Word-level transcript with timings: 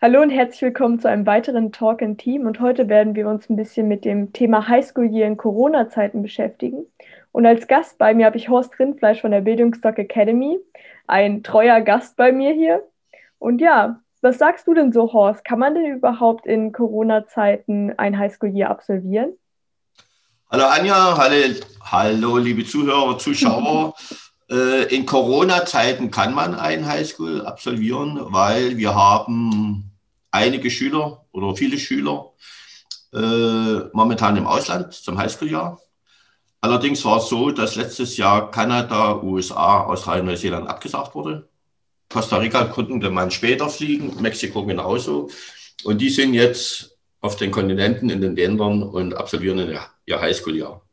Hallo 0.00 0.22
und 0.22 0.30
herzlich 0.30 0.62
willkommen 0.62 1.00
zu 1.00 1.08
einem 1.08 1.26
weiteren 1.26 1.72
Talk 1.72 2.02
in 2.02 2.16
Team. 2.16 2.46
Und 2.46 2.60
heute 2.60 2.88
werden 2.88 3.16
wir 3.16 3.26
uns 3.26 3.50
ein 3.50 3.56
bisschen 3.56 3.88
mit 3.88 4.04
dem 4.04 4.32
Thema 4.32 4.68
Highschool 4.68 5.06
Year 5.06 5.26
in 5.26 5.36
Corona-Zeiten 5.36 6.22
beschäftigen. 6.22 6.86
Und 7.32 7.44
als 7.44 7.66
Gast 7.66 7.98
bei 7.98 8.14
mir 8.14 8.26
habe 8.26 8.36
ich 8.36 8.48
Horst 8.48 8.78
Rindfleisch 8.78 9.22
von 9.22 9.32
der 9.32 9.40
Bildungsdoc 9.40 9.98
Academy, 9.98 10.60
ein 11.08 11.42
treuer 11.42 11.80
Gast 11.80 12.14
bei 12.14 12.30
mir 12.30 12.52
hier. 12.52 12.84
Und 13.40 13.60
ja, 13.60 13.98
was 14.20 14.38
sagst 14.38 14.68
du 14.68 14.74
denn 14.74 14.92
so, 14.92 15.12
Horst? 15.12 15.44
Kann 15.44 15.58
man 15.58 15.74
denn 15.74 15.86
überhaupt 15.86 16.46
in 16.46 16.70
Corona-Zeiten 16.70 17.94
ein 17.98 18.16
Highschool 18.16 18.50
Year 18.50 18.70
absolvieren? 18.70 19.32
Hallo 20.48 20.66
Anja, 20.66 21.16
hallo, 21.18 21.54
hallo 21.82 22.36
liebe 22.36 22.64
Zuhörer, 22.64 23.18
Zuschauer. 23.18 23.94
Äh, 24.50 24.94
in 24.94 25.04
Corona-Zeiten 25.04 26.10
kann 26.10 26.34
man 26.34 26.54
ein 26.54 26.86
Highschool 26.86 27.44
absolvieren, 27.44 28.18
weil 28.32 28.76
wir 28.78 28.94
haben 28.94 29.92
einige 30.30 30.70
Schüler 30.70 31.26
oder 31.32 31.54
viele 31.54 31.78
Schüler 31.78 32.32
äh, 33.12 33.88
momentan 33.92 34.36
im 34.36 34.46
Ausland 34.46 34.94
zum 34.94 35.18
Highschool-Jahr. 35.18 35.80
Allerdings 36.60 37.04
war 37.04 37.18
es 37.18 37.28
so, 37.28 37.50
dass 37.50 37.76
letztes 37.76 38.16
Jahr 38.16 38.50
Kanada, 38.50 39.22
USA, 39.22 39.84
Australien, 39.84 40.26
Neuseeland 40.26 40.68
abgesagt 40.68 41.14
wurde. 41.14 41.48
Costa 42.10 42.38
Rica 42.38 42.64
konnten 42.64 43.00
man 43.12 43.30
später 43.30 43.68
fliegen, 43.68 44.20
Mexiko 44.20 44.64
genauso. 44.64 45.30
Und 45.84 46.00
die 46.00 46.10
sind 46.10 46.34
jetzt 46.34 46.96
auf 47.20 47.36
den 47.36 47.50
Kontinenten, 47.50 48.10
in 48.10 48.20
den 48.20 48.34
Ländern 48.34 48.82
und 48.82 49.14
absolvieren 49.14 49.78
ihr 50.06 50.20
Highschool-Jahr. 50.20 50.87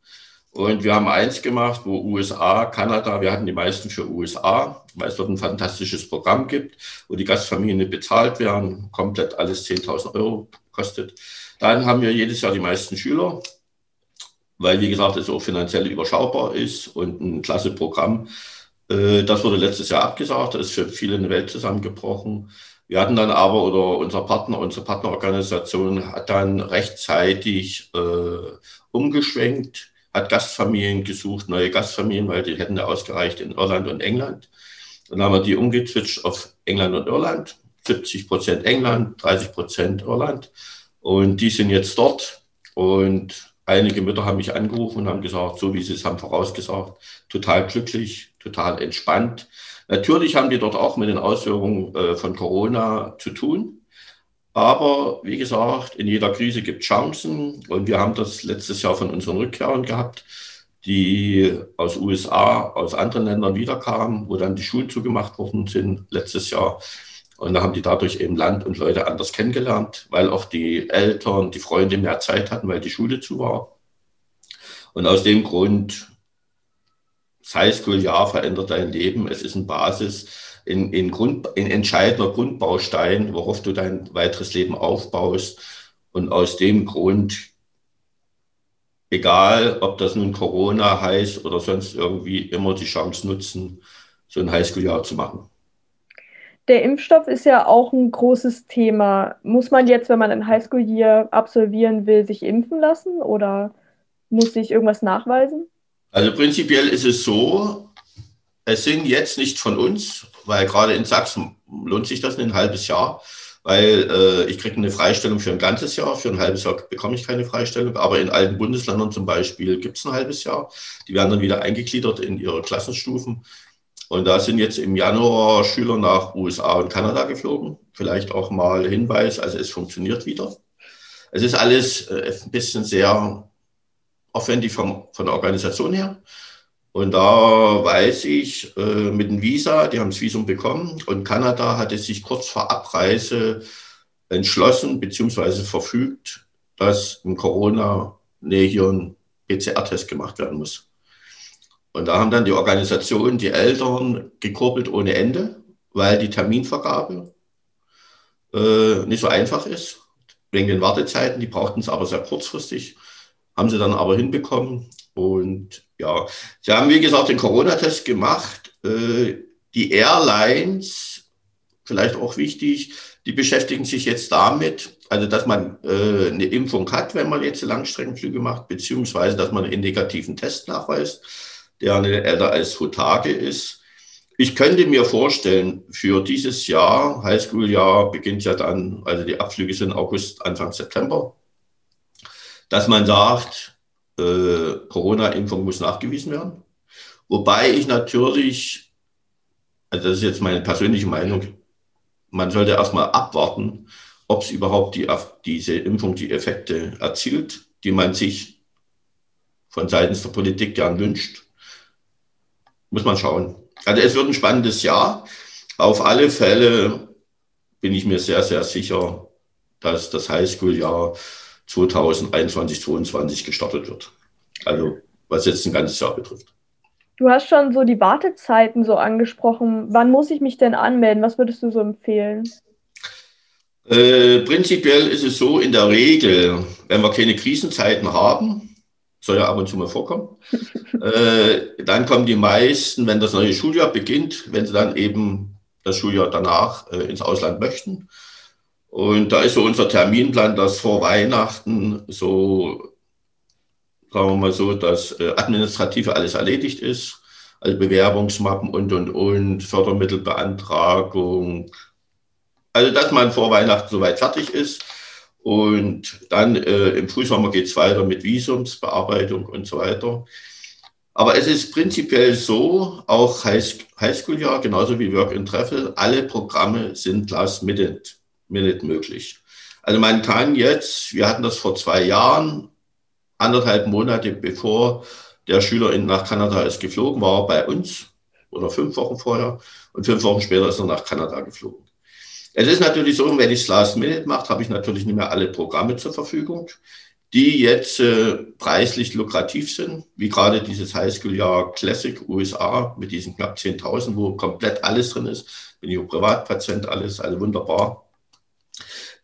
Und 0.56 0.84
wir 0.84 0.94
haben 0.94 1.06
eins 1.06 1.42
gemacht, 1.42 1.82
wo 1.84 2.00
USA, 2.00 2.64
Kanada, 2.64 3.20
wir 3.20 3.30
hatten 3.30 3.44
die 3.44 3.52
meisten 3.52 3.90
für 3.90 4.08
USA, 4.08 4.86
weil 4.94 5.08
es 5.08 5.16
dort 5.16 5.28
ein 5.28 5.36
fantastisches 5.36 6.08
Programm 6.08 6.48
gibt, 6.48 6.78
wo 7.08 7.14
die 7.14 7.26
Gastfamilien 7.26 7.90
bezahlt 7.90 8.38
werden, 8.38 8.88
komplett 8.90 9.38
alles 9.38 9.66
10.000 9.66 10.14
Euro 10.14 10.48
kostet. 10.72 11.20
Dann 11.60 11.84
haben 11.84 12.00
wir 12.00 12.10
jedes 12.10 12.40
Jahr 12.40 12.52
die 12.52 12.58
meisten 12.58 12.96
Schüler, 12.96 13.42
weil, 14.56 14.80
wie 14.80 14.88
gesagt, 14.88 15.18
es 15.18 15.28
auch 15.28 15.42
finanziell 15.42 15.86
überschaubar 15.88 16.54
ist 16.54 16.88
und 16.88 17.20
ein 17.20 17.42
klasse 17.42 17.74
Programm. 17.74 18.28
Äh, 18.88 19.24
das 19.24 19.44
wurde 19.44 19.56
letztes 19.56 19.90
Jahr 19.90 20.04
abgesagt, 20.04 20.54
das 20.54 20.68
ist 20.68 20.72
für 20.72 20.88
viele 20.88 21.16
eine 21.16 21.28
Welt 21.28 21.50
zusammengebrochen. 21.50 22.50
Wir 22.88 23.02
hatten 23.02 23.16
dann 23.16 23.30
aber, 23.30 23.62
oder 23.62 23.98
unser 23.98 24.22
Partner, 24.22 24.58
unsere 24.58 24.86
Partnerorganisation 24.86 26.12
hat 26.12 26.30
dann 26.30 26.60
rechtzeitig 26.60 27.90
äh, 27.94 28.56
umgeschwenkt 28.90 29.92
hat 30.16 30.30
Gastfamilien 30.30 31.04
gesucht, 31.04 31.48
neue 31.48 31.70
Gastfamilien, 31.70 32.26
weil 32.26 32.42
die 32.42 32.56
hätten 32.56 32.76
ja 32.76 32.84
ausgereicht 32.84 33.40
in 33.40 33.52
Irland 33.52 33.86
und 33.86 34.00
England. 34.00 34.48
Dann 35.10 35.22
haben 35.22 35.34
wir 35.34 35.42
die 35.42 35.56
umgezwitscht 35.56 36.24
auf 36.24 36.54
England 36.64 36.94
und 36.94 37.06
Irland. 37.06 37.56
70 37.86 38.26
Prozent 38.26 38.64
England, 38.64 39.22
30 39.22 39.52
Prozent 39.52 40.02
Irland. 40.02 40.50
Und 41.00 41.40
die 41.40 41.50
sind 41.50 41.70
jetzt 41.70 41.96
dort. 41.98 42.42
Und 42.74 43.52
einige 43.66 44.02
Mütter 44.02 44.24
haben 44.24 44.38
mich 44.38 44.54
angerufen 44.54 45.00
und 45.00 45.08
haben 45.08 45.20
gesagt, 45.20 45.58
so 45.58 45.74
wie 45.74 45.82
sie 45.82 45.94
es 45.94 46.04
haben 46.04 46.18
vorausgesagt, 46.18 47.00
total 47.28 47.66
glücklich, 47.66 48.30
total 48.40 48.82
entspannt. 48.82 49.48
Natürlich 49.86 50.34
haben 50.34 50.50
die 50.50 50.58
dort 50.58 50.74
auch 50.74 50.96
mit 50.96 51.08
den 51.08 51.18
Auswirkungen 51.18 51.94
äh, 51.94 52.16
von 52.16 52.34
Corona 52.34 53.16
zu 53.18 53.30
tun. 53.30 53.75
Aber 54.56 55.20
wie 55.22 55.36
gesagt, 55.36 55.96
in 55.96 56.06
jeder 56.06 56.32
Krise 56.32 56.62
gibt 56.62 56.80
es 56.80 56.86
Chancen 56.86 57.62
und 57.68 57.86
wir 57.86 58.00
haben 58.00 58.14
das 58.14 58.42
letztes 58.42 58.80
Jahr 58.80 58.94
von 58.94 59.10
unseren 59.10 59.36
Rückkehrern 59.36 59.82
gehabt, 59.82 60.24
die 60.86 61.60
aus 61.76 61.98
USA, 61.98 62.70
aus 62.70 62.94
anderen 62.94 63.26
Ländern 63.26 63.54
wiederkamen, 63.54 64.30
wo 64.30 64.38
dann 64.38 64.56
die 64.56 64.62
Schulen 64.62 64.88
zugemacht 64.88 65.38
worden 65.38 65.66
sind 65.66 66.06
letztes 66.08 66.48
Jahr. 66.48 66.80
Und 67.36 67.52
da 67.52 67.60
haben 67.60 67.74
die 67.74 67.82
dadurch 67.82 68.16
eben 68.16 68.34
Land 68.34 68.64
und 68.64 68.78
Leute 68.78 69.06
anders 69.06 69.34
kennengelernt, 69.34 70.06
weil 70.08 70.30
auch 70.30 70.46
die 70.46 70.88
Eltern, 70.88 71.50
die 71.50 71.58
Freunde 71.58 71.98
mehr 71.98 72.18
Zeit 72.20 72.50
hatten, 72.50 72.66
weil 72.66 72.80
die 72.80 72.88
Schule 72.88 73.20
zu 73.20 73.38
war. 73.38 73.76
Und 74.94 75.06
aus 75.06 75.22
dem 75.22 75.44
Grund, 75.44 76.08
das 77.42 77.54
Highschool-Jahr 77.56 78.26
verändert 78.26 78.70
dein 78.70 78.90
Leben. 78.90 79.28
Es 79.28 79.42
ist 79.42 79.54
eine 79.54 79.66
Basis 79.66 80.45
in, 80.66 80.92
in, 80.92 81.10
Grund, 81.12 81.48
in 81.54 81.70
entscheidender 81.70 82.32
Grundbaustein, 82.32 83.32
worauf 83.32 83.62
du 83.62 83.72
dein 83.72 84.12
weiteres 84.12 84.52
Leben 84.52 84.74
aufbaust. 84.74 85.60
Und 86.12 86.32
aus 86.32 86.56
dem 86.56 86.84
Grund, 86.86 87.50
egal 89.08 89.78
ob 89.80 89.98
das 89.98 90.16
nun 90.16 90.32
Corona 90.32 91.00
heißt 91.00 91.44
oder 91.44 91.60
sonst 91.60 91.94
irgendwie, 91.94 92.40
immer 92.40 92.74
die 92.74 92.84
Chance 92.84 93.26
nutzen, 93.28 93.80
so 94.26 94.40
ein 94.40 94.50
Highschool-Jahr 94.50 95.04
zu 95.04 95.14
machen. 95.14 95.48
Der 96.66 96.82
Impfstoff 96.82 97.28
ist 97.28 97.44
ja 97.44 97.64
auch 97.64 97.92
ein 97.92 98.10
großes 98.10 98.66
Thema. 98.66 99.36
Muss 99.44 99.70
man 99.70 99.86
jetzt, 99.86 100.08
wenn 100.08 100.18
man 100.18 100.32
ein 100.32 100.48
Highschool-Year 100.48 101.28
absolvieren 101.30 102.06
will, 102.06 102.26
sich 102.26 102.42
impfen 102.42 102.80
lassen 102.80 103.22
oder 103.22 103.72
muss 104.30 104.52
sich 104.52 104.72
irgendwas 104.72 105.00
nachweisen? 105.00 105.68
Also 106.10 106.32
prinzipiell 106.34 106.88
ist 106.88 107.04
es 107.04 107.22
so, 107.22 107.90
es 108.64 108.82
sind 108.82 109.06
jetzt 109.06 109.38
nicht 109.38 109.60
von 109.60 109.78
uns, 109.78 110.26
weil 110.46 110.66
gerade 110.66 110.94
in 110.94 111.04
Sachsen 111.04 111.56
lohnt 111.84 112.06
sich 112.06 112.20
das 112.20 112.38
ein 112.38 112.54
halbes 112.54 112.86
Jahr, 112.88 113.22
weil 113.62 114.08
äh, 114.10 114.44
ich 114.44 114.58
kriege 114.58 114.76
eine 114.76 114.90
Freistellung 114.90 115.40
für 115.40 115.50
ein 115.50 115.58
ganzes 115.58 115.96
Jahr, 115.96 116.14
für 116.16 116.28
ein 116.28 116.38
halbes 116.38 116.64
Jahr 116.64 116.76
bekomme 116.88 117.16
ich 117.16 117.26
keine 117.26 117.44
Freistellung, 117.44 117.96
aber 117.96 118.20
in 118.20 118.30
alten 118.30 118.58
Bundesländern 118.58 119.10
zum 119.10 119.26
Beispiel 119.26 119.80
gibt 119.80 119.98
es 119.98 120.04
ein 120.04 120.12
halbes 120.12 120.44
Jahr. 120.44 120.70
Die 121.08 121.14
werden 121.14 121.30
dann 121.30 121.40
wieder 121.40 121.62
eingegliedert 121.62 122.20
in 122.20 122.38
ihre 122.38 122.62
Klassenstufen. 122.62 123.44
Und 124.08 124.24
da 124.24 124.38
sind 124.38 124.58
jetzt 124.58 124.78
im 124.78 124.94
Januar 124.94 125.64
Schüler 125.64 125.98
nach 125.98 126.34
USA 126.36 126.74
und 126.74 126.92
Kanada 126.92 127.24
geflogen. 127.24 127.76
Vielleicht 127.92 128.30
auch 128.30 128.50
mal 128.50 128.88
Hinweis, 128.88 129.40
also 129.40 129.58
es 129.58 129.70
funktioniert 129.70 130.26
wieder. 130.26 130.56
Es 131.32 131.42
ist 131.42 131.54
alles 131.54 132.08
äh, 132.08 132.32
ein 132.44 132.50
bisschen 132.52 132.84
sehr 132.84 133.50
aufwendig 134.32 134.72
vom, 134.72 135.08
von 135.12 135.26
der 135.26 135.34
Organisation 135.34 135.92
her. 135.92 136.22
Und 136.96 137.10
da 137.10 137.84
weiß 137.84 138.24
ich, 138.24 138.74
äh, 138.78 139.10
mit 139.10 139.28
dem 139.28 139.42
Visa, 139.42 139.86
die 139.86 140.00
haben 140.00 140.08
das 140.08 140.22
Visum 140.22 140.46
bekommen 140.46 140.96
und 141.04 141.24
Kanada 141.24 141.76
hatte 141.76 141.98
sich 141.98 142.22
kurz 142.22 142.48
vor 142.48 142.70
Abreise 142.70 143.60
entschlossen 144.30 144.98
bzw. 144.98 145.62
verfügt, 145.62 146.46
dass 146.78 147.20
im 147.22 147.36
Corona-Nähe 147.36 148.66
hier 148.66 148.88
ein 148.90 149.14
PCR-Test 149.46 150.08
gemacht 150.08 150.38
werden 150.38 150.56
muss. 150.56 150.88
Und 151.92 152.08
da 152.08 152.18
haben 152.18 152.30
dann 152.30 152.46
die 152.46 152.52
Organisationen, 152.52 153.36
die 153.36 153.48
Eltern 153.48 154.32
gekurbelt 154.40 154.88
ohne 154.88 155.16
Ende, 155.16 155.62
weil 155.92 156.18
die 156.18 156.30
Terminvergabe 156.30 157.34
äh, 158.54 159.04
nicht 159.04 159.20
so 159.20 159.28
einfach 159.28 159.66
ist, 159.66 160.00
wegen 160.50 160.68
den 160.68 160.80
Wartezeiten. 160.80 161.40
Die 161.40 161.46
brauchten 161.46 161.80
es 161.80 161.90
aber 161.90 162.06
sehr 162.06 162.22
kurzfristig, 162.22 162.96
haben 163.56 163.70
sie 163.70 163.78
dann 163.78 163.92
aber 163.92 164.16
hinbekommen. 164.16 164.90
Und 165.14 165.82
ja, 165.98 166.26
Sie 166.60 166.72
haben, 166.72 166.90
wie 166.90 167.00
gesagt, 167.00 167.28
den 167.28 167.38
Corona-Test 167.38 168.04
gemacht. 168.04 168.76
Äh, 168.84 169.34
die 169.74 169.90
Airlines, 169.92 171.30
vielleicht 171.84 172.16
auch 172.16 172.36
wichtig, 172.36 172.94
die 173.24 173.32
beschäftigen 173.32 173.84
sich 173.84 174.04
jetzt 174.04 174.30
damit, 174.30 174.98
also 175.08 175.26
dass 175.26 175.46
man 175.46 175.78
äh, 175.82 176.30
eine 176.30 176.44
Impfung 176.44 176.90
hat, 176.92 177.14
wenn 177.14 177.28
man 177.28 177.42
jetzt 177.42 177.62
Langstreckenflüge 177.62 178.40
macht, 178.40 178.68
beziehungsweise 178.68 179.36
dass 179.36 179.52
man 179.52 179.64
einen 179.64 179.80
negativen 179.80 180.36
Test 180.36 180.68
nachweist, 180.68 181.22
der 181.80 182.00
nicht 182.00 182.12
älter 182.12 182.52
als 182.52 182.72
zwei 182.72 182.88
Tage 182.88 183.32
ist. 183.32 183.80
Ich 184.38 184.54
könnte 184.54 184.86
mir 184.86 185.04
vorstellen, 185.04 185.84
für 185.90 186.22
dieses 186.22 186.66
Jahr, 186.66 187.22
Highschool-Jahr 187.22 188.10
beginnt 188.10 188.44
ja 188.44 188.54
dann, 188.54 189.02
also 189.06 189.24
die 189.24 189.40
Abflüge 189.40 189.72
sind 189.72 189.92
August, 189.92 190.44
Anfang 190.44 190.72
September, 190.72 191.34
dass 192.68 192.88
man 192.88 193.06
sagt, 193.06 193.76
äh, 194.18 194.74
Corona-Impfung 194.88 195.64
muss 195.64 195.80
nachgewiesen 195.80 196.32
werden. 196.32 196.62
Wobei 197.28 197.70
ich 197.70 197.86
natürlich, 197.86 198.92
also 199.90 200.08
das 200.08 200.18
ist 200.18 200.24
jetzt 200.24 200.40
meine 200.40 200.60
persönliche 200.60 201.06
Meinung, 201.06 201.58
man 202.30 202.50
sollte 202.50 202.72
erstmal 202.72 203.10
abwarten, 203.10 203.88
ob 204.28 204.42
es 204.42 204.50
überhaupt 204.50 204.96
die, 204.96 205.06
diese 205.44 205.76
Impfung 205.76 206.14
die 206.14 206.30
Effekte 206.30 206.96
erzielt, 207.00 207.66
die 207.84 207.92
man 207.92 208.14
sich 208.14 208.60
von 209.68 209.88
seitens 209.88 210.22
der 210.22 210.30
Politik 210.30 210.74
gern 210.74 210.98
wünscht. 210.98 211.44
Muss 212.90 213.04
man 213.04 213.16
schauen. 213.16 213.56
Also 213.84 214.02
es 214.02 214.14
wird 214.14 214.26
ein 214.26 214.34
spannendes 214.34 214.82
Jahr. 214.82 215.26
Auf 215.76 216.00
alle 216.00 216.30
Fälle 216.30 217.14
bin 217.80 217.92
ich 217.92 218.06
mir 218.06 218.18
sehr, 218.18 218.42
sehr 218.42 218.64
sicher, 218.64 219.28
dass 219.80 220.10
das 220.10 220.28
Highschool-Jahr 220.28 221.14
2021, 221.66 222.80
2022 222.80 223.44
gestartet 223.44 223.88
wird. 223.88 224.12
Also 224.64 224.98
was 225.28 225.46
jetzt 225.46 225.66
ein 225.66 225.72
ganzes 225.72 225.98
Jahr 226.00 226.14
betrifft. 226.14 226.52
Du 227.16 227.28
hast 227.28 227.48
schon 227.48 227.72
so 227.72 227.84
die 227.84 227.98
Wartezeiten 227.98 228.84
so 228.84 228.94
angesprochen. 228.94 229.86
Wann 229.90 230.10
muss 230.10 230.30
ich 230.30 230.40
mich 230.40 230.58
denn 230.58 230.74
anmelden? 230.74 231.22
Was 231.22 231.38
würdest 231.38 231.62
du 231.62 231.70
so 231.70 231.80
empfehlen? 231.80 232.48
Äh, 233.88 234.40
prinzipiell 234.40 235.08
ist 235.08 235.22
es 235.22 235.38
so, 235.38 235.60
in 235.60 235.72
der 235.72 235.88
Regel, 235.88 236.64
wenn 236.88 237.02
wir 237.02 237.10
keine 237.10 237.36
Krisenzeiten 237.36 238.12
haben, 238.12 238.76
soll 239.20 239.36
ja 239.36 239.48
ab 239.48 239.56
und 239.56 239.68
zu 239.68 239.76
mal 239.76 239.88
vorkommen, 239.88 240.36
äh, 241.00 241.84
dann 241.84 242.04
kommen 242.04 242.26
die 242.26 242.36
meisten, 242.36 243.06
wenn 243.06 243.20
das 243.20 243.32
neue 243.32 243.54
Schuljahr 243.54 243.92
beginnt, 243.92 244.52
wenn 244.52 244.66
sie 244.66 244.72
dann 244.72 244.96
eben 244.96 245.56
das 245.84 245.96
Schuljahr 245.96 246.30
danach 246.30 246.90
äh, 246.92 247.04
ins 247.04 247.22
Ausland 247.22 247.60
möchten. 247.60 248.08
Und 248.96 249.30
da 249.30 249.42
ist 249.42 249.52
so 249.52 249.62
unser 249.62 249.90
Terminplan, 249.90 250.56
dass 250.56 250.80
vor 250.80 251.02
Weihnachten 251.02 252.02
so 252.08 252.94
sagen 254.10 254.30
wir 254.30 254.36
mal 254.36 254.52
so, 254.52 254.72
dass 254.72 255.12
äh, 255.20 255.34
administrative 255.36 256.16
alles 256.16 256.32
erledigt 256.32 256.80
ist, 256.80 257.20
also 257.60 257.78
Bewerbungsmappen 257.78 258.70
und, 258.70 258.94
und, 258.94 259.10
und, 259.10 259.62
Fördermittelbeantragung. 259.62 261.70
Also, 262.72 262.90
dass 262.92 263.12
man 263.12 263.32
vor 263.32 263.50
Weihnachten 263.50 263.90
soweit 263.90 264.18
fertig 264.18 264.48
ist. 264.48 264.82
Und 265.42 266.18
dann 266.30 266.56
äh, 266.56 266.88
im 266.92 267.10
Frühsommer 267.10 267.50
geht 267.50 267.66
es 267.66 267.76
weiter 267.76 268.02
mit 268.02 268.24
Visumsbearbeitung 268.24 269.44
und 269.44 269.66
so 269.66 269.76
weiter. 269.76 270.24
Aber 271.12 271.36
es 271.36 271.46
ist 271.46 271.74
prinzipiell 271.74 272.34
so, 272.34 273.02
auch 273.06 273.44
Highschool-Jahr, 273.44 274.62
genauso 274.62 274.98
wie 274.98 275.12
Work 275.12 275.36
and 275.36 275.46
Travel, 275.46 275.92
alle 275.96 276.22
Programme 276.22 276.96
sind 276.96 277.30
last 277.30 277.62
minute, 277.62 278.16
minute 278.48 278.84
möglich. 278.84 279.40
Also 279.82 280.00
man 280.00 280.22
kann 280.22 280.54
jetzt, 280.54 281.14
wir 281.14 281.28
hatten 281.28 281.42
das 281.42 281.58
vor 281.58 281.74
zwei 281.76 282.02
Jahren, 282.02 282.70
anderthalb 283.38 283.86
Monate 283.86 284.32
bevor 284.32 285.04
der 285.46 285.60
Schüler 285.60 285.92
in, 285.92 286.06
nach 286.06 286.28
Kanada 286.28 286.62
ist 286.62 286.80
geflogen, 286.80 287.20
war 287.20 287.46
bei 287.46 287.66
uns 287.66 288.06
oder 288.50 288.70
fünf 288.70 288.96
Wochen 288.96 289.16
vorher 289.16 289.58
und 289.92 290.04
fünf 290.04 290.22
Wochen 290.22 290.40
später 290.40 290.68
ist 290.68 290.78
er 290.78 290.86
nach 290.86 291.04
Kanada 291.04 291.40
geflogen. 291.40 291.86
Es 292.54 292.66
ist 292.68 292.80
natürlich 292.80 293.16
so, 293.16 293.36
wenn 293.36 293.50
ich 293.50 293.60
es 293.60 293.68
Last 293.68 293.96
Minute 293.96 294.26
mache, 294.26 294.48
habe 294.48 294.62
ich 294.62 294.70
natürlich 294.70 295.04
nicht 295.04 295.14
mehr 295.14 295.30
alle 295.30 295.48
Programme 295.48 295.96
zur 295.96 296.14
Verfügung, 296.14 296.70
die 297.32 297.60
jetzt 297.60 298.00
äh, 298.00 298.34
preislich 298.56 299.14
lukrativ 299.14 299.74
sind, 299.74 300.06
wie 300.16 300.30
gerade 300.30 300.62
dieses 300.62 300.94
Highschool-Jahr 300.94 301.72
Classic 301.72 302.26
USA 302.28 302.96
mit 302.98 303.12
diesen 303.12 303.36
knapp 303.36 303.58
10.000, 303.58 304.16
wo 304.16 304.36
komplett 304.36 304.82
alles 304.84 305.10
drin 305.10 305.26
ist. 305.26 305.76
Bin 305.80 305.90
ich 305.90 305.98
auch 305.98 306.06
Privatpatient, 306.06 306.88
alles, 306.88 307.20
also 307.20 307.38
wunderbar. 307.40 308.05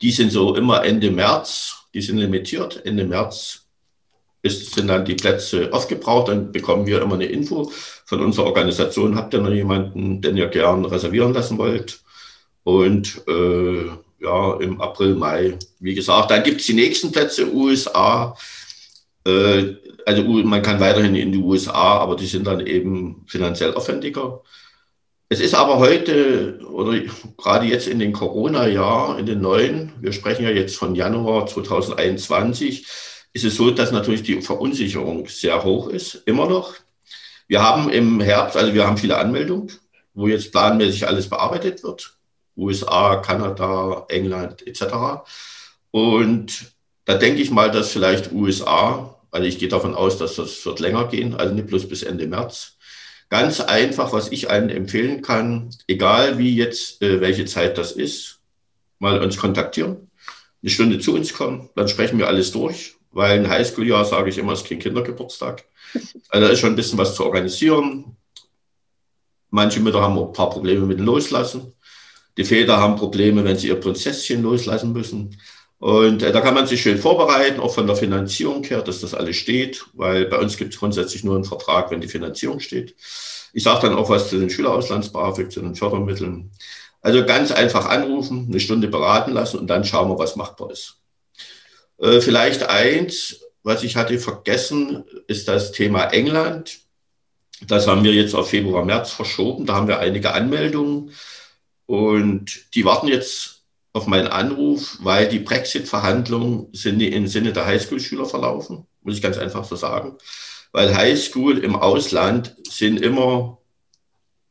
Die 0.00 0.10
sind 0.10 0.30
so 0.30 0.54
immer 0.54 0.84
Ende 0.84 1.10
März, 1.10 1.86
die 1.94 2.02
sind 2.02 2.18
limitiert. 2.18 2.84
Ende 2.84 3.04
März 3.04 3.62
ist, 4.42 4.74
sind 4.74 4.88
dann 4.88 5.04
die 5.04 5.14
Plätze 5.14 5.72
aufgebraucht, 5.72 6.28
dann 6.28 6.52
bekommen 6.52 6.86
wir 6.86 7.00
immer 7.00 7.14
eine 7.14 7.26
Info 7.26 7.70
von 8.04 8.20
unserer 8.20 8.46
Organisation. 8.46 9.16
Habt 9.16 9.34
ihr 9.34 9.40
noch 9.40 9.50
jemanden, 9.50 10.20
den 10.20 10.36
ihr 10.36 10.48
gern 10.48 10.84
reservieren 10.84 11.32
lassen 11.32 11.58
wollt? 11.58 12.00
Und 12.64 13.22
äh, 13.28 13.86
ja, 14.20 14.56
im 14.60 14.80
April, 14.80 15.14
Mai, 15.14 15.58
wie 15.80 15.94
gesagt, 15.94 16.30
dann 16.30 16.42
gibt 16.42 16.60
es 16.60 16.66
die 16.66 16.74
nächsten 16.74 17.10
Plätze, 17.12 17.52
USA. 17.52 18.36
Äh, 19.24 19.74
also 20.04 20.22
man 20.22 20.62
kann 20.62 20.80
weiterhin 20.80 21.14
in 21.14 21.32
die 21.32 21.38
USA, 21.38 21.98
aber 21.98 22.16
die 22.16 22.26
sind 22.26 22.46
dann 22.46 22.66
eben 22.66 23.24
finanziell 23.26 23.74
aufwendiger. 23.74 24.42
Es 25.32 25.40
ist 25.40 25.54
aber 25.54 25.78
heute 25.78 26.58
oder 26.66 27.00
gerade 27.38 27.64
jetzt 27.64 27.88
in 27.88 27.98
den 27.98 28.12
Corona-Jahr, 28.12 29.18
in 29.18 29.24
den 29.24 29.40
neuen, 29.40 29.90
wir 29.98 30.12
sprechen 30.12 30.44
ja 30.44 30.50
jetzt 30.50 30.76
von 30.76 30.94
Januar 30.94 31.46
2021, 31.46 32.86
ist 33.32 33.42
es 33.42 33.56
so, 33.56 33.70
dass 33.70 33.92
natürlich 33.92 34.24
die 34.24 34.42
Verunsicherung 34.42 35.26
sehr 35.28 35.64
hoch 35.64 35.88
ist, 35.88 36.16
immer 36.26 36.46
noch. 36.46 36.74
Wir 37.48 37.62
haben 37.62 37.88
im 37.88 38.20
Herbst, 38.20 38.58
also 38.58 38.74
wir 38.74 38.86
haben 38.86 38.98
viele 38.98 39.16
Anmeldungen, 39.16 39.72
wo 40.12 40.26
jetzt 40.26 40.52
planmäßig 40.52 41.08
alles 41.08 41.30
bearbeitet 41.30 41.82
wird. 41.82 42.14
USA, 42.54 43.16
Kanada, 43.16 44.04
England 44.10 44.66
etc. 44.66 44.82
Und 45.92 46.74
da 47.06 47.14
denke 47.14 47.40
ich 47.40 47.50
mal, 47.50 47.70
dass 47.70 47.92
vielleicht 47.92 48.32
USA, 48.32 49.18
also 49.30 49.46
ich 49.46 49.58
gehe 49.58 49.68
davon 49.68 49.94
aus, 49.94 50.18
dass 50.18 50.34
das 50.34 50.66
wird 50.66 50.80
länger 50.80 51.08
gehen, 51.08 51.34
also 51.34 51.54
nicht 51.54 51.68
bloß 51.68 51.88
bis 51.88 52.02
Ende 52.02 52.26
März. 52.26 52.76
Ganz 53.32 53.60
einfach, 53.60 54.12
was 54.12 54.30
ich 54.30 54.50
allen 54.50 54.68
empfehlen 54.68 55.22
kann, 55.22 55.70
egal 55.88 56.38
wie 56.38 56.54
jetzt, 56.54 57.00
äh, 57.02 57.20
welche 57.20 57.46
Zeit 57.46 57.78
das 57.78 57.92
ist, 57.92 58.40
mal 58.98 59.20
uns 59.22 59.38
kontaktieren, 59.38 60.10
eine 60.62 60.70
Stunde 60.70 60.98
zu 61.00 61.14
uns 61.14 61.32
kommen, 61.32 61.70
dann 61.74 61.88
sprechen 61.88 62.18
wir 62.18 62.28
alles 62.28 62.52
durch 62.52 62.96
weil 63.12 63.38
ein 63.38 63.48
Highschool-Jahr, 63.48 64.04
sage 64.04 64.30
ich 64.30 64.38
immer, 64.38 64.54
ist 64.54 64.66
kein 64.66 64.78
Kindergeburtstag. 64.78 65.64
Also 66.28 66.46
da 66.46 66.52
ist 66.52 66.60
schon 66.60 66.72
ein 66.72 66.76
bisschen 66.76 66.98
was 66.98 67.14
zu 67.14 67.24
organisieren. 67.24 68.16
Manche 69.50 69.80
Mütter 69.80 70.00
haben 70.00 70.18
auch 70.18 70.28
ein 70.28 70.32
paar 70.32 70.50
Probleme 70.50 70.86
mit 70.86 70.98
dem 70.98 71.06
Loslassen. 71.06 71.74
Die 72.38 72.44
Väter 72.44 72.78
haben 72.78 72.96
Probleme, 72.96 73.44
wenn 73.44 73.58
sie 73.58 73.68
ihr 73.68 73.78
Prinzesschen 73.78 74.42
loslassen 74.42 74.92
müssen. 74.92 75.36
Und 75.82 76.22
äh, 76.22 76.30
da 76.30 76.40
kann 76.40 76.54
man 76.54 76.68
sich 76.68 76.80
schön 76.80 76.96
vorbereiten, 76.96 77.58
auch 77.58 77.74
von 77.74 77.88
der 77.88 77.96
Finanzierung 77.96 78.62
her, 78.62 78.82
dass 78.82 79.00
das 79.00 79.14
alles 79.14 79.34
steht, 79.34 79.84
weil 79.94 80.26
bei 80.26 80.38
uns 80.38 80.56
gibt 80.56 80.72
es 80.72 80.78
grundsätzlich 80.78 81.24
nur 81.24 81.34
einen 81.34 81.42
Vertrag, 81.42 81.90
wenn 81.90 82.00
die 82.00 82.06
Finanzierung 82.06 82.60
steht. 82.60 82.94
Ich 83.52 83.64
sage 83.64 83.88
dann 83.88 83.96
auch 83.96 84.08
was 84.08 84.30
zu 84.30 84.38
den 84.38 84.48
Schülerauslands-BAföG, 84.48 85.50
zu 85.50 85.60
den 85.60 85.74
Fördermitteln. 85.74 86.52
Also 87.00 87.26
ganz 87.26 87.50
einfach 87.50 87.86
anrufen, 87.86 88.46
eine 88.48 88.60
Stunde 88.60 88.86
beraten 88.86 89.32
lassen 89.32 89.58
und 89.58 89.66
dann 89.66 89.84
schauen 89.84 90.08
wir, 90.08 90.20
was 90.20 90.36
machbar 90.36 90.70
ist. 90.70 90.98
Äh, 91.98 92.20
vielleicht 92.20 92.62
eins, 92.62 93.40
was 93.64 93.82
ich 93.82 93.96
hatte 93.96 94.20
vergessen, 94.20 95.02
ist 95.26 95.48
das 95.48 95.72
Thema 95.72 96.04
England. 96.12 96.78
Das 97.66 97.88
haben 97.88 98.04
wir 98.04 98.12
jetzt 98.12 98.36
auf 98.36 98.50
Februar, 98.50 98.84
März 98.84 99.10
verschoben. 99.10 99.66
Da 99.66 99.74
haben 99.74 99.88
wir 99.88 99.98
einige 99.98 100.32
Anmeldungen 100.32 101.10
und 101.86 102.72
die 102.76 102.84
warten 102.84 103.08
jetzt 103.08 103.61
auf 103.92 104.06
meinen 104.06 104.28
Anruf, 104.28 104.98
weil 105.02 105.28
die 105.28 105.38
Brexit-Verhandlungen 105.38 106.68
sind 106.72 107.00
im 107.00 107.26
Sinne 107.26 107.52
der 107.52 107.66
Highschool-Schüler 107.66 108.26
verlaufen, 108.26 108.86
muss 109.02 109.16
ich 109.16 109.22
ganz 109.22 109.38
einfach 109.38 109.64
so 109.64 109.76
sagen. 109.76 110.16
Weil 110.72 110.96
Highschool 110.96 111.58
im 111.58 111.76
Ausland 111.76 112.56
sind 112.68 113.00
immer 113.00 113.58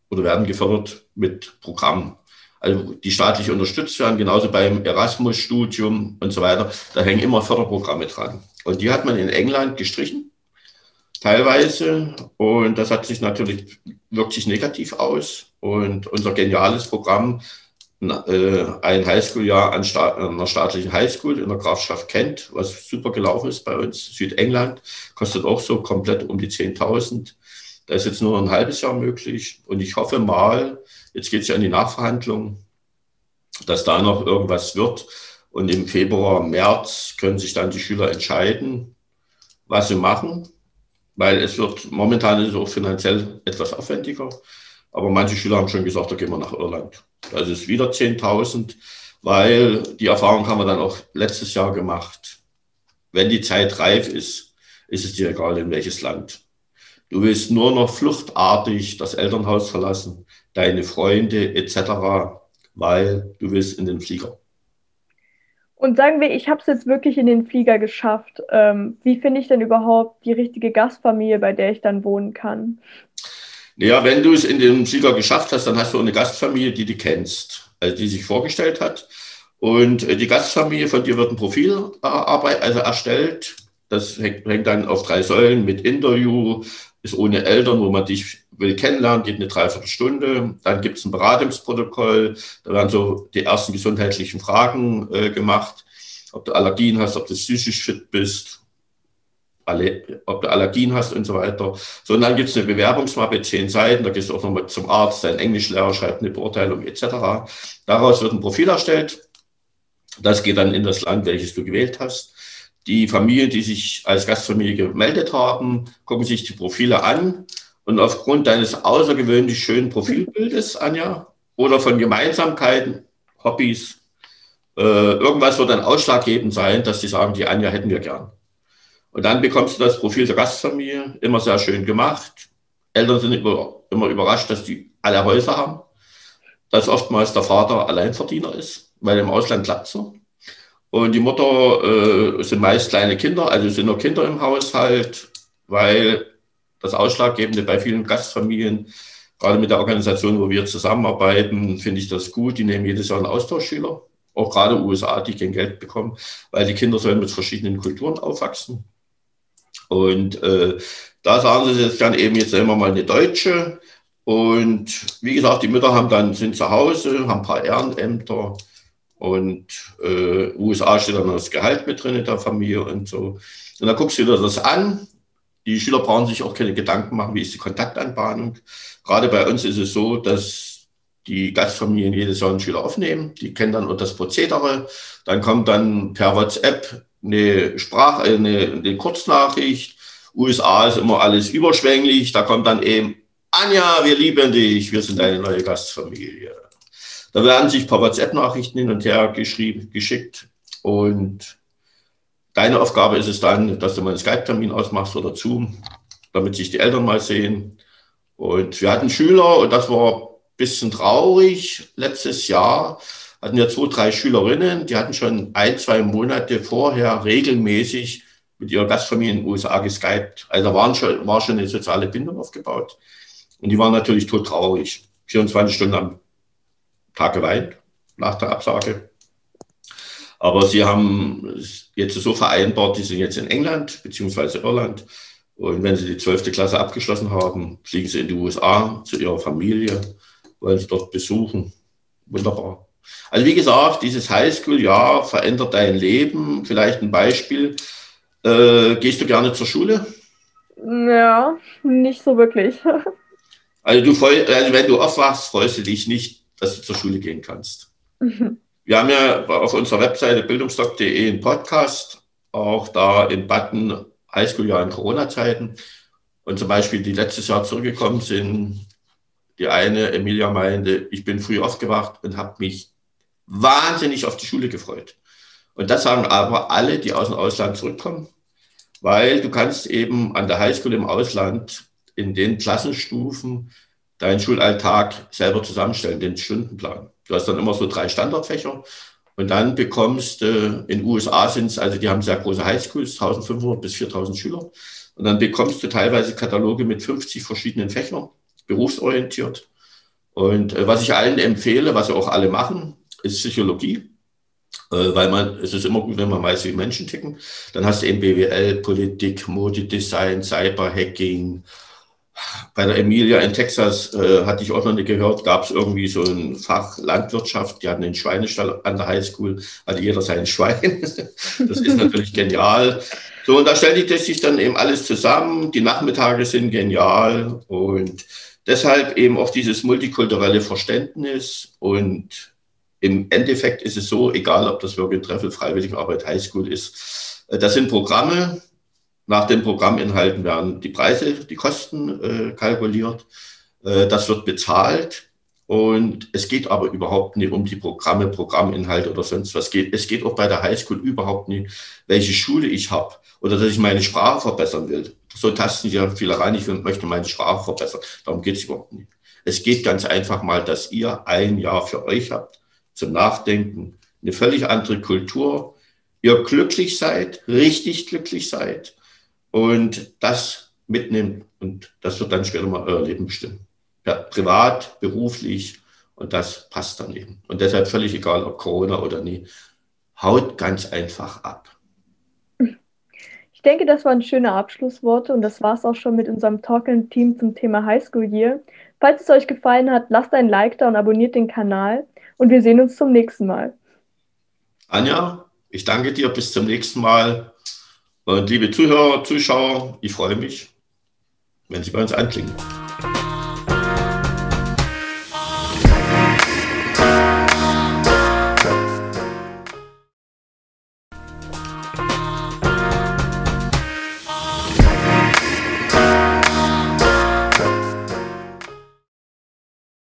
oder 0.09 0.23
werden 0.23 0.45
gefördert 0.45 1.05
mit 1.15 1.59
Programmen 1.61 2.17
also 2.61 2.93
die 2.93 3.11
staatlich 3.11 3.49
unterstützt 3.49 3.99
werden, 3.99 4.19
genauso 4.19 4.51
beim 4.51 4.85
Erasmus-Studium 4.85 6.17
und 6.19 6.31
so 6.31 6.41
weiter. 6.41 6.71
Da 6.93 7.01
hängen 7.01 7.19
immer 7.19 7.41
Förderprogramme 7.41 8.05
dran. 8.05 8.41
Und 8.63 8.81
die 8.81 8.91
hat 8.91 9.03
man 9.03 9.17
in 9.17 9.29
England 9.29 9.77
gestrichen, 9.77 10.31
teilweise. 11.19 12.15
Und 12.37 12.77
das 12.77 12.91
hat 12.91 13.07
sich 13.07 13.19
natürlich, 13.19 13.79
wirkt 14.11 14.33
sich 14.33 14.45
negativ 14.45 14.93
aus. 14.93 15.47
Und 15.59 16.05
unser 16.05 16.33
geniales 16.33 16.87
Programm, 16.87 17.41
ein 18.01 19.05
Highschool-Jahr 19.05 19.73
an, 19.73 19.83
einer 19.83 20.47
staatlichen 20.47 20.91
Highschool 20.91 21.39
in 21.39 21.49
der 21.49 21.57
Grafschaft 21.57 22.07
Kent, 22.07 22.49
was 22.51 22.87
super 22.87 23.11
gelaufen 23.11 23.49
ist 23.49 23.63
bei 23.63 23.77
uns, 23.77 24.15
Südengland, 24.15 24.81
kostet 25.13 25.45
auch 25.45 25.59
so 25.59 25.83
komplett 25.83 26.27
um 26.27 26.37
die 26.39 26.49
10.000. 26.49 27.33
Da 27.85 27.93
ist 27.93 28.05
jetzt 28.05 28.21
nur 28.21 28.39
ein 28.39 28.49
halbes 28.49 28.81
Jahr 28.81 28.93
möglich. 28.93 29.61
Und 29.65 29.81
ich 29.81 29.95
hoffe 29.95 30.17
mal, 30.17 30.81
Jetzt 31.13 31.29
geht 31.29 31.41
es 31.41 31.47
ja 31.47 31.55
in 31.55 31.61
die 31.61 31.69
Nachverhandlungen, 31.69 32.65
dass 33.65 33.83
da 33.83 34.01
noch 34.01 34.25
irgendwas 34.25 34.75
wird. 34.75 35.05
Und 35.49 35.69
im 35.69 35.87
Februar, 35.87 36.41
März 36.41 37.15
können 37.19 37.39
sich 37.39 37.53
dann 37.53 37.71
die 37.71 37.79
Schüler 37.79 38.11
entscheiden, 38.11 38.95
was 39.65 39.89
sie 39.89 39.95
machen, 39.95 40.47
weil 41.15 41.37
es 41.39 41.57
wird 41.57 41.91
momentan 41.91 42.43
ist 42.45 42.55
auch 42.55 42.69
finanziell 42.69 43.41
etwas 43.43 43.73
aufwendiger. 43.73 44.29
Aber 44.93 45.09
manche 45.09 45.35
Schüler 45.35 45.57
haben 45.57 45.67
schon 45.67 45.83
gesagt, 45.83 46.11
da 46.11 46.15
gehen 46.15 46.29
wir 46.29 46.37
nach 46.37 46.53
Irland. 46.53 47.03
Das 47.31 47.47
ist 47.47 47.67
wieder 47.67 47.91
10.000, 47.91 48.75
weil 49.21 49.83
die 49.97 50.07
Erfahrung 50.07 50.47
haben 50.47 50.59
wir 50.59 50.65
dann 50.65 50.79
auch 50.79 50.97
letztes 51.13 51.53
Jahr 51.53 51.73
gemacht. 51.73 52.39
Wenn 53.11 53.29
die 53.29 53.41
Zeit 53.41 53.79
reif 53.79 54.07
ist, 54.07 54.53
ist 54.87 55.05
es 55.05 55.13
dir 55.13 55.29
egal, 55.29 55.57
in 55.57 55.71
welches 55.71 56.01
Land. 56.01 56.41
Du 57.09 57.21
willst 57.21 57.51
nur 57.51 57.71
noch 57.71 57.93
fluchtartig 57.93 58.97
das 58.97 59.13
Elternhaus 59.13 59.69
verlassen 59.69 60.25
deine 60.53 60.83
Freunde 60.83 61.55
etc., 61.55 62.39
weil 62.73 63.35
du 63.39 63.51
willst 63.51 63.79
in 63.79 63.85
den 63.85 64.01
Flieger. 64.01 64.37
Und 65.75 65.97
sagen 65.97 66.21
wir, 66.21 66.29
ich 66.29 66.47
habe 66.47 66.61
es 66.61 66.67
jetzt 66.67 66.85
wirklich 66.85 67.17
in 67.17 67.25
den 67.25 67.47
Flieger 67.47 67.79
geschafft. 67.79 68.41
Ähm, 68.51 68.97
wie 69.03 69.19
finde 69.19 69.41
ich 69.41 69.47
denn 69.47 69.61
überhaupt 69.61 70.23
die 70.25 70.31
richtige 70.31 70.71
Gastfamilie, 70.71 71.39
bei 71.39 71.53
der 71.53 71.71
ich 71.71 71.81
dann 71.81 72.03
wohnen 72.03 72.33
kann? 72.33 72.79
Ja, 73.81 74.03
wenn 74.03 74.21
du 74.21 74.31
es 74.33 74.43
in 74.43 74.59
den 74.59 74.85
Flieger 74.85 75.13
geschafft 75.13 75.51
hast, 75.51 75.65
dann 75.65 75.75
hast 75.75 75.95
du 75.95 75.99
eine 75.99 76.11
Gastfamilie, 76.11 76.71
die 76.71 76.85
du 76.85 76.93
kennst, 76.93 77.71
also 77.79 77.95
die 77.95 78.07
sich 78.07 78.23
vorgestellt 78.23 78.79
hat. 78.79 79.07
Und 79.57 80.03
äh, 80.03 80.15
die 80.15 80.27
Gastfamilie 80.27 80.87
von 80.87 81.03
dir 81.03 81.17
wird 81.17 81.31
ein 81.31 81.35
Profil 81.35 81.91
also 82.03 82.79
erstellt. 82.79 83.55
Das 83.89 84.19
hängt 84.19 84.67
dann 84.67 84.87
auf 84.87 85.01
drei 85.01 85.23
Säulen 85.23 85.65
mit 85.65 85.81
Interview, 85.81 86.63
ist 87.01 87.17
ohne 87.17 87.43
Eltern, 87.43 87.79
wo 87.79 87.89
man 87.89 88.05
dich 88.05 88.41
will 88.51 88.75
kennenlernen, 88.75 89.23
geht 89.23 89.37
eine 89.37 89.47
Dreiviertelstunde. 89.47 90.57
Dann 90.63 90.81
gibt 90.81 90.99
es 90.99 91.05
ein 91.05 91.11
Beratungsprotokoll, 91.11 92.37
da 92.63 92.73
werden 92.73 92.89
so 92.89 93.29
die 93.33 93.45
ersten 93.45 93.73
gesundheitlichen 93.73 94.39
Fragen 94.39 95.11
äh, 95.11 95.31
gemacht. 95.31 95.85
ob 96.33 96.45
du 96.45 96.53
Allergien 96.53 96.99
hast, 96.99 97.17
ob 97.17 97.25
du 97.25 97.33
psychisch 97.33 97.83
fit 97.83 98.11
bist, 98.11 98.60
ob 100.25 100.41
du 100.41 100.49
Allergien 100.49 100.93
hast 100.93 101.13
und 101.13 101.25
so 101.25 101.35
weiter. 101.35 101.75
So, 102.03 102.13
und 102.15 102.21
dann 102.21 102.35
gibt 102.35 102.49
es 102.49 102.57
eine 102.57 102.65
Bewerbungsmappe, 102.65 103.41
zehn 103.41 103.69
Seiten, 103.69 104.03
da 104.03 104.09
gehst 104.09 104.29
du 104.29 104.35
auch 104.35 104.43
nochmal 104.43 104.67
zum 104.67 104.89
Arzt, 104.89 105.23
dein 105.23 105.39
Englischlehrer 105.39 105.93
schreibt 105.93 106.21
eine 106.21 106.31
Beurteilung 106.31 106.85
etc. 106.85 107.03
Daraus 107.85 108.21
wird 108.21 108.33
ein 108.33 108.39
Profil 108.39 108.69
erstellt. 108.69 109.27
Das 110.19 110.43
geht 110.43 110.57
dann 110.57 110.73
in 110.73 110.83
das 110.83 111.01
Land, 111.01 111.25
welches 111.25 111.53
du 111.53 111.63
gewählt 111.63 111.99
hast. 111.99 112.35
Die 112.87 113.07
Familien, 113.07 113.49
die 113.49 113.61
sich 113.61 114.01
als 114.05 114.25
Gastfamilie 114.25 114.75
gemeldet 114.75 115.33
haben, 115.33 115.85
gucken 116.05 116.25
sich 116.25 116.43
die 116.43 116.53
Profile 116.53 117.03
an 117.03 117.45
und 117.85 117.99
aufgrund 117.99 118.47
deines 118.47 118.83
außergewöhnlich 118.83 119.63
schönen 119.63 119.89
Profilbildes, 119.89 120.75
Anja, 120.75 121.27
oder 121.55 121.79
von 121.79 121.97
Gemeinsamkeiten, 121.97 123.05
Hobbys, 123.43 123.99
äh, 124.77 124.81
irgendwas 124.81 125.59
wird 125.59 125.69
dann 125.69 125.81
ausschlaggebend 125.81 126.53
sein, 126.53 126.83
dass 126.83 127.01
sie 127.01 127.07
sagen, 127.07 127.33
die 127.33 127.45
Anja 127.45 127.69
hätten 127.69 127.89
wir 127.89 127.99
gern. 127.99 128.31
Und 129.11 129.23
dann 129.23 129.41
bekommst 129.41 129.79
du 129.79 129.83
das 129.83 129.99
Profil 129.99 130.25
der 130.25 130.35
Gastfamilie, 130.35 131.17
immer 131.21 131.39
sehr 131.39 131.59
schön 131.59 131.85
gemacht. 131.85 132.49
Eltern 132.93 133.19
sind 133.19 133.33
immer, 133.33 133.81
immer 133.89 134.07
überrascht, 134.07 134.49
dass 134.49 134.63
die 134.63 134.91
alle 135.01 135.23
Häuser 135.23 135.57
haben, 135.57 135.81
dass 136.69 136.87
oftmals 136.87 137.33
der 137.33 137.43
Vater 137.43 137.87
Alleinverdiener 137.87 138.55
ist, 138.55 138.93
weil 139.01 139.19
im 139.19 139.29
Ausland 139.29 139.65
klappt 139.65 139.87
so. 139.87 140.15
Und 140.89 141.13
die 141.13 141.19
Mutter 141.19 142.39
äh, 142.39 142.43
sind 142.43 142.61
meist 142.61 142.89
kleine 142.89 143.15
Kinder, 143.17 143.49
also 143.49 143.69
sind 143.69 143.85
nur 143.85 143.97
Kinder 143.97 144.25
im 144.25 144.41
Haushalt, 144.41 145.31
weil 145.67 146.25
das 146.81 146.93
Ausschlaggebende 146.93 147.63
bei 147.63 147.79
vielen 147.79 148.03
Gastfamilien, 148.03 148.93
gerade 149.39 149.57
mit 149.57 149.69
der 149.69 149.79
Organisation, 149.79 150.39
wo 150.39 150.49
wir 150.49 150.65
zusammenarbeiten, 150.65 151.77
finde 151.79 152.01
ich 152.01 152.09
das 152.09 152.31
gut. 152.31 152.57
Die 152.57 152.63
nehmen 152.63 152.85
jedes 152.85 153.07
Jahr 153.07 153.19
einen 153.19 153.27
Austauschschüler, 153.27 154.01
auch 154.33 154.49
gerade 154.49 154.81
USA, 154.81 155.21
die 155.21 155.35
kein 155.35 155.53
Geld 155.53 155.79
bekommen, 155.79 156.17
weil 156.51 156.65
die 156.65 156.73
Kinder 156.75 156.99
sollen 156.99 157.19
mit 157.19 157.31
verschiedenen 157.31 157.77
Kulturen 157.77 158.19
aufwachsen. 158.19 158.83
Und 159.91 160.41
äh, 160.41 160.77
da 161.21 161.41
sagen 161.41 161.73
sie 161.73 161.81
jetzt 161.81 161.99
dann 161.99 162.13
eben, 162.13 162.35
jetzt 162.35 162.53
nehmen 162.53 162.67
wir 162.67 162.77
mal 162.77 162.91
eine 162.91 163.03
Deutsche. 163.03 163.81
Und 164.23 164.89
wie 165.21 165.35
gesagt, 165.35 165.63
die 165.63 165.67
Mütter 165.67 165.93
haben 165.93 166.07
dann, 166.07 166.33
sind 166.33 166.55
zu 166.55 166.69
Hause, 166.69 167.27
haben 167.27 167.41
ein 167.41 167.41
paar 167.41 167.65
Ehrenämter. 167.65 168.55
Und 169.15 169.65
äh, 170.01 170.53
USA 170.55 170.97
steht 170.97 171.15
dann 171.15 171.27
das 171.27 171.51
Gehalt 171.51 171.87
mit 171.87 172.01
drin 172.01 172.15
in 172.15 172.23
der 172.23 172.39
Familie 172.39 172.85
und 172.85 173.09
so. 173.09 173.37
Und 173.81 173.87
dann 173.87 173.97
guckst 173.97 174.17
du 174.17 174.23
dir 174.23 174.37
das 174.37 174.59
an. 174.59 175.05
Die 175.65 175.77
Schüler 175.77 175.99
brauchen 175.99 176.27
sich 176.27 176.41
auch 176.41 176.53
keine 176.53 176.73
Gedanken 176.73 177.17
machen, 177.17 177.35
wie 177.35 177.41
ist 177.41 177.53
die 177.53 177.57
Kontaktanbahnung. 177.57 178.59
Gerade 179.03 179.27
bei 179.27 179.45
uns 179.45 179.65
ist 179.65 179.77
es 179.77 179.91
so, 179.91 180.15
dass 180.15 180.87
die 181.27 181.51
Gastfamilien 181.51 182.13
jedes 182.13 182.39
Jahr 182.39 182.51
einen 182.51 182.61
Schüler 182.61 182.85
aufnehmen. 182.85 183.35
Die 183.35 183.53
kennen 183.53 183.73
dann 183.73 183.97
das 183.97 184.15
Prozedere. 184.15 184.87
Dann 185.25 185.41
kommt 185.41 185.67
dann 185.67 186.13
per 186.13 186.33
WhatsApp 186.33 187.05
eine 187.23 187.77
Sprach, 187.79 188.25
äh, 188.25 188.35
eine, 188.35 188.73
eine 188.73 188.97
Kurznachricht. 188.97 189.97
USA 190.35 190.87
ist 190.87 190.97
immer 190.97 191.21
alles 191.21 191.49
überschwänglich. 191.49 192.31
Da 192.31 192.43
kommt 192.43 192.67
dann 192.67 192.83
eben, 192.83 193.15
Anja, 193.51 193.99
wir 194.03 194.17
lieben 194.17 194.51
dich, 194.51 194.91
wir 194.91 195.01
sind 195.01 195.19
deine 195.19 195.39
neue 195.39 195.63
Gastfamilie. 195.63 196.55
Da 197.33 197.43
werden 197.43 197.69
sich 197.69 197.83
ein 197.83 197.87
paar 197.87 198.01
WhatsApp-Nachrichten 198.01 198.79
hin 198.79 198.91
und 198.91 199.05
her 199.05 199.29
geschrieben, 199.29 199.89
geschickt. 199.91 200.47
Und 200.81 201.57
deine 202.53 202.79
Aufgabe 202.79 203.17
ist 203.17 203.27
es 203.27 203.39
dann, 203.39 203.79
dass 203.79 203.95
du 203.95 204.01
mal 204.01 204.11
einen 204.11 204.19
Skype-Termin 204.19 204.71
ausmachst 204.71 205.15
oder 205.15 205.35
Zoom, 205.35 205.77
damit 206.33 206.55
sich 206.55 206.71
die 206.71 206.79
Eltern 206.79 207.05
mal 207.05 207.19
sehen. 207.19 207.77
Und 208.35 208.81
wir 208.81 208.91
hatten 208.91 209.09
Schüler, 209.09 209.59
und 209.59 209.71
das 209.71 209.89
war 209.89 210.21
ein 210.21 210.27
bisschen 210.57 210.91
traurig, 210.91 211.89
letztes 211.95 212.47
Jahr 212.47 212.99
hatten 213.41 213.57
wir 213.57 213.69
zwei, 213.69 213.87
drei 213.87 214.11
Schülerinnen, 214.11 214.85
die 214.85 214.95
hatten 214.95 215.13
schon 215.13 215.49
ein, 215.53 215.77
zwei 215.79 216.01
Monate 216.03 216.63
vorher 216.63 217.25
regelmäßig 217.25 218.23
mit 218.59 218.71
ihrer 218.71 218.85
Gastfamilie 218.85 219.33
in 219.33 219.37
den 219.39 219.47
USA 219.47 219.79
geskypt. 219.79 220.45
Also 220.49 220.73
waren 220.73 220.93
schon, 220.93 221.25
war 221.25 221.41
schon 221.41 221.57
eine 221.57 221.67
soziale 221.67 222.07
Bindung 222.07 222.37
aufgebaut. 222.37 222.97
Und 223.59 223.69
die 223.69 223.77
waren 223.77 223.91
natürlich 223.91 224.27
tot 224.27 224.45
traurig. 224.45 225.09
24 225.25 225.75
Stunden 225.75 225.95
am 225.95 226.19
Tag 227.15 227.33
geweint 227.33 227.77
nach 228.17 228.35
der 228.35 228.51
Absage. 228.51 229.09
Aber 230.37 230.65
sie 230.67 230.83
haben 230.83 231.63
jetzt 231.95 232.15
so 232.15 232.33
vereinbart, 232.33 232.97
die 232.97 233.03
sind 233.03 233.19
jetzt 233.19 233.37
in 233.37 233.47
England 233.47 234.01
bzw. 234.03 234.59
Irland. 234.59 235.05
Und 235.55 235.83
wenn 235.83 235.95
sie 235.95 236.07
die 236.07 236.17
12. 236.17 236.51
Klasse 236.51 236.79
abgeschlossen 236.79 237.29
haben, 237.31 237.79
fliegen 237.83 238.07
sie 238.07 238.21
in 238.21 238.27
die 238.27 238.33
USA 238.33 239.03
zu 239.05 239.19
ihrer 239.19 239.39
Familie, 239.39 240.01
wollen 240.59 240.79
sie 240.79 240.87
dort 240.87 241.11
besuchen. 241.11 241.71
Wunderbar. 242.25 242.87
Also 243.29 243.45
wie 243.45 243.55
gesagt, 243.55 244.03
dieses 244.03 244.29
Highschool-Jahr 244.29 245.23
verändert 245.23 245.73
dein 245.73 245.97
Leben. 245.97 246.65
Vielleicht 246.65 247.01
ein 247.01 247.11
Beispiel. 247.11 247.75
Äh, 248.43 248.95
gehst 248.95 249.21
du 249.21 249.25
gerne 249.25 249.53
zur 249.53 249.67
Schule? 249.67 250.05
Ja, 250.75 251.57
nicht 251.83 252.23
so 252.23 252.37
wirklich. 252.37 252.75
Also, 253.83 254.05
du 254.05 254.13
freu, 254.13 254.45
also 254.45 254.73
wenn 254.73 254.85
du 254.85 255.01
aufwachst, 255.01 255.49
freust 255.49 255.79
du 255.79 255.81
dich 255.81 256.07
nicht, 256.07 256.45
dass 256.59 256.75
du 256.75 256.83
zur 256.83 256.95
Schule 256.95 257.19
gehen 257.19 257.41
kannst. 257.41 257.91
Mhm. 258.19 258.59
Wir 258.83 258.99
haben 258.99 259.09
ja 259.09 259.43
auf 259.47 259.73
unserer 259.73 260.01
Webseite 260.01 260.43
bildungsdoc.de 260.43 261.29
einen 261.29 261.41
Podcast, 261.41 262.21
auch 262.51 262.89
da 262.89 263.25
in 263.25 263.47
Button 263.47 264.05
Highschool-Jahr 264.33 264.83
in 264.83 264.89
Corona-Zeiten. 264.89 265.75
Und 266.43 266.59
zum 266.59 266.67
Beispiel, 266.67 267.01
die 267.01 267.13
letztes 267.13 267.47
Jahr 267.47 267.63
zurückgekommen 267.63 268.21
sind, 268.21 268.85
die 269.61 269.67
eine, 269.67 270.11
Emilia, 270.11 270.49
meinte, 270.49 271.07
ich 271.11 271.23
bin 271.23 271.39
früh 271.39 271.61
aufgewacht 271.61 272.23
und 272.23 272.35
habe 272.35 272.55
mich 272.57 272.89
wahnsinnig 273.45 274.25
auf 274.25 274.35
die 274.35 274.47
Schule 274.47 274.69
gefreut. 274.69 275.17
Und 275.75 275.91
das 275.91 276.01
sagen 276.01 276.25
aber 276.25 276.71
alle, 276.71 276.97
die 276.97 277.13
aus 277.13 277.27
dem 277.27 277.37
Ausland 277.37 277.77
zurückkommen, 277.77 278.27
weil 279.01 279.39
du 279.41 279.51
kannst 279.51 279.85
eben 279.85 280.35
an 280.35 280.47
der 280.47 280.57
Highschool 280.57 280.95
im 280.95 281.05
Ausland 281.05 281.83
in 282.15 282.33
den 282.33 282.57
Klassenstufen 282.57 283.71
deinen 284.17 284.39
Schulalltag 284.39 285.27
selber 285.29 285.61
zusammenstellen, 285.61 286.19
den 286.19 286.37
Stundenplan. 286.37 287.11
Du 287.27 287.35
hast 287.35 287.47
dann 287.47 287.59
immer 287.59 287.75
so 287.75 287.85
drei 287.85 288.09
Standardfächer 288.09 288.83
und 289.35 289.47
dann 289.47 289.75
bekommst 289.75 290.41
du, 290.41 290.85
in 290.87 291.05
USA 291.05 291.47
sind 291.49 291.67
es, 291.67 291.77
also 291.77 291.99
die 291.99 292.09
haben 292.09 292.23
sehr 292.23 292.37
große 292.37 292.65
Highschools, 292.65 293.21
1500 293.21 293.79
bis 293.79 293.93
4000 293.93 294.37
Schüler. 294.39 294.71
Und 295.13 295.25
dann 295.25 295.37
bekommst 295.37 295.83
du 295.83 295.87
teilweise 295.87 296.35
Kataloge 296.35 296.83
mit 296.83 297.03
50 297.03 297.43
verschiedenen 297.43 297.91
Fächern, 297.91 298.29
berufsorientiert. 298.71 299.67
Und 300.33 300.75
äh, 300.75 300.87
was 300.87 301.03
ich 301.03 301.13
allen 301.13 301.39
empfehle, 301.39 301.93
was 301.93 302.09
auch 302.09 302.29
alle 302.29 302.49
machen, 302.49 302.95
ist 303.21 303.39
Psychologie, 303.39 304.09
äh, 304.91 305.13
weil 305.13 305.29
man, 305.29 305.59
es 305.59 305.73
ist 305.73 305.85
immer 305.85 306.01
gut, 306.01 306.17
wenn 306.17 306.29
man 306.29 306.41
weiß, 306.41 306.65
wie 306.65 306.71
Menschen 306.71 307.05
ticken. 307.07 307.37
Dann 307.73 307.85
hast 307.85 308.01
du 308.01 308.07
eben 308.07 308.21
BWL, 308.21 308.75
Politik, 308.75 309.47
Modedesign, 309.47 310.41
Cyberhacking. 310.41 311.63
Bei 312.73 312.85
der 312.85 312.97
Emilia 312.97 313.39
in 313.41 313.53
Texas 313.53 314.13
äh, 314.13 314.45
hatte 314.45 314.63
ich 314.63 314.71
auch 314.71 314.85
noch 314.85 314.93
nicht 314.93 315.05
gehört, 315.05 315.43
gab 315.43 315.65
es 315.65 315.71
irgendwie 315.71 316.07
so 316.07 316.23
ein 316.23 316.55
Fach 316.55 316.97
Landwirtschaft. 316.97 317.83
Die 317.83 317.89
hatten 317.89 318.03
einen 318.03 318.15
Schweinestall 318.15 318.79
an 318.83 318.97
der 318.97 319.07
Highschool, 319.07 319.61
hatte 319.85 320.01
jeder 320.01 320.21
sein 320.21 320.45
Schwein. 320.53 321.01
das 321.01 321.17
ist 321.17 321.97
natürlich 321.97 322.33
genial. 322.33 323.03
So, 323.45 323.57
und 323.57 323.67
da 323.67 323.75
stellt 323.75 324.07
sich 324.07 324.39
dann 324.39 324.59
eben 324.59 324.77
alles 324.77 325.05
zusammen. 325.05 325.71
Die 325.71 325.81
Nachmittage 325.81 326.45
sind 326.45 326.71
genial 326.71 327.61
und 327.67 328.25
deshalb 328.67 329.17
eben 329.17 329.37
auch 329.37 329.49
dieses 329.49 329.83
multikulturelle 329.83 330.61
Verständnis 330.61 331.75
und 331.79 332.51
im 332.99 333.27
Endeffekt 333.31 333.81
ist 333.81 333.97
es 333.97 334.07
so, 334.07 334.31
egal 334.31 334.67
ob 334.69 334.79
das 334.79 334.97
Work 334.97 335.23
Treffel, 335.23 335.51
Freiwilligenarbeit, 335.51 336.25
Highschool 336.25 336.71
ist, 336.71 337.45
äh, 337.47 337.57
das 337.57 337.73
sind 337.73 337.89
Programme. 337.89 338.61
Nach 339.27 339.47
den 339.47 339.63
Programminhalten 339.63 340.43
werden 340.43 340.81
die 340.81 340.89
Preise, 340.89 341.33
die 341.33 341.55
Kosten 341.55 342.21
äh, 342.23 342.53
kalkuliert. 342.53 343.25
Äh, 343.83 344.07
das 344.07 344.29
wird 344.29 344.45
bezahlt. 344.45 345.31
Und 345.65 346.27
es 346.33 346.47
geht 346.49 346.69
aber 346.69 346.91
überhaupt 346.91 347.37
nicht 347.37 347.53
um 347.53 347.63
die 347.65 347.77
Programme, 347.77 348.27
Programminhalte 348.27 349.09
oder 349.09 349.23
sonst 349.23 349.55
was. 349.55 349.73
Es 349.73 350.07
geht 350.07 350.25
auch 350.25 350.35
bei 350.35 350.47
der 350.47 350.61
Highschool 350.61 350.99
überhaupt 350.99 351.47
nicht, 351.47 351.71
welche 352.07 352.33
Schule 352.33 352.67
ich 352.67 352.91
habe 352.91 353.15
oder 353.39 353.57
dass 353.57 353.71
ich 353.71 353.79
meine 353.79 354.01
Sprache 354.01 354.41
verbessern 354.41 354.89
will. 354.89 355.15
So 355.35 355.51
tasten 355.51 355.89
ja 355.89 356.09
viele 356.09 356.39
rein, 356.39 356.55
ich 356.55 356.67
möchte 356.67 357.05
meine 357.05 357.25
Sprache 357.25 357.63
verbessern. 357.63 358.01
Darum 358.25 358.41
geht 358.41 358.57
es 358.57 358.63
überhaupt 358.65 358.93
nicht. 358.93 359.09
Es 359.45 359.63
geht 359.63 359.83
ganz 359.83 360.05
einfach 360.05 360.43
mal, 360.43 360.63
dass 360.63 360.91
ihr 360.91 361.27
ein 361.27 361.57
Jahr 361.57 361.87
für 361.87 362.05
euch 362.05 362.31
habt 362.31 362.59
zum 362.93 363.11
Nachdenken, 363.11 363.97
eine 364.21 364.33
völlig 364.33 364.69
andere 364.69 365.01
Kultur, 365.01 365.75
ihr 366.21 366.43
glücklich 366.43 366.97
seid, 366.97 367.41
richtig 367.47 368.07
glücklich 368.07 368.49
seid 368.49 368.95
und 369.49 370.13
das 370.19 370.71
mitnimmt 370.87 371.45
und 371.59 371.93
das 372.01 372.19
wird 372.19 372.31
dann 372.31 372.45
später 372.45 372.67
mal 372.67 372.87
euer 372.87 373.01
Leben 373.01 373.25
bestimmen. 373.25 373.65
Ja, 374.05 374.15
privat, 374.15 374.99
beruflich 374.99 375.79
und 376.15 376.33
das 376.33 376.69
passt 376.69 376.99
dann 376.99 377.15
eben. 377.15 377.41
Und 377.47 377.61
deshalb 377.61 377.87
völlig 377.87 378.13
egal, 378.13 378.43
ob 378.43 378.57
Corona 378.57 378.99
oder 378.99 379.21
nie, 379.21 379.47
haut 380.21 380.57
ganz 380.57 380.87
einfach 380.87 381.43
ab. 381.43 381.69
Ich 383.61 383.69
denke, 383.69 383.85
das 383.85 384.05
waren 384.05 384.23
schöne 384.23 384.53
Abschlussworte 384.53 385.35
und 385.35 385.43
das 385.43 385.61
war 385.61 385.75
es 385.75 385.85
auch 385.85 385.93
schon 385.93 386.15
mit 386.15 386.27
unserem 386.27 386.63
Talking-Team 386.63 387.37
zum 387.37 387.53
Thema 387.53 387.85
Highschool 387.85 388.25
Year. 388.33 388.59
Falls 388.99 389.21
es 389.21 389.29
euch 389.29 389.45
gefallen 389.45 389.91
hat, 389.91 390.07
lasst 390.09 390.33
ein 390.33 390.49
Like 390.49 390.79
da 390.79 390.87
und 390.87 390.95
abonniert 390.95 391.35
den 391.35 391.47
Kanal 391.47 392.07
und 392.37 392.49
wir 392.49 392.63
sehen 392.63 392.79
uns 392.79 392.95
zum 392.95 393.11
nächsten 393.11 393.45
Mal. 393.45 393.75
Anja, 394.87 395.45
Ich 395.69 395.85
danke 395.85 396.11
dir, 396.11 396.29
bis 396.29 396.51
zum 396.51 396.65
nächsten 396.65 397.01
Mal. 397.01 397.53
Und 398.23 398.49
liebe 398.49 398.71
Zuhörer, 398.71 399.23
Zuschauer, 399.23 399.99
ich 400.01 400.11
freue 400.11 400.35
mich, 400.35 400.71
wenn 401.69 401.83
Sie 401.83 401.91
bei 401.91 402.01
uns 402.01 402.13
anklingen. 402.13 402.51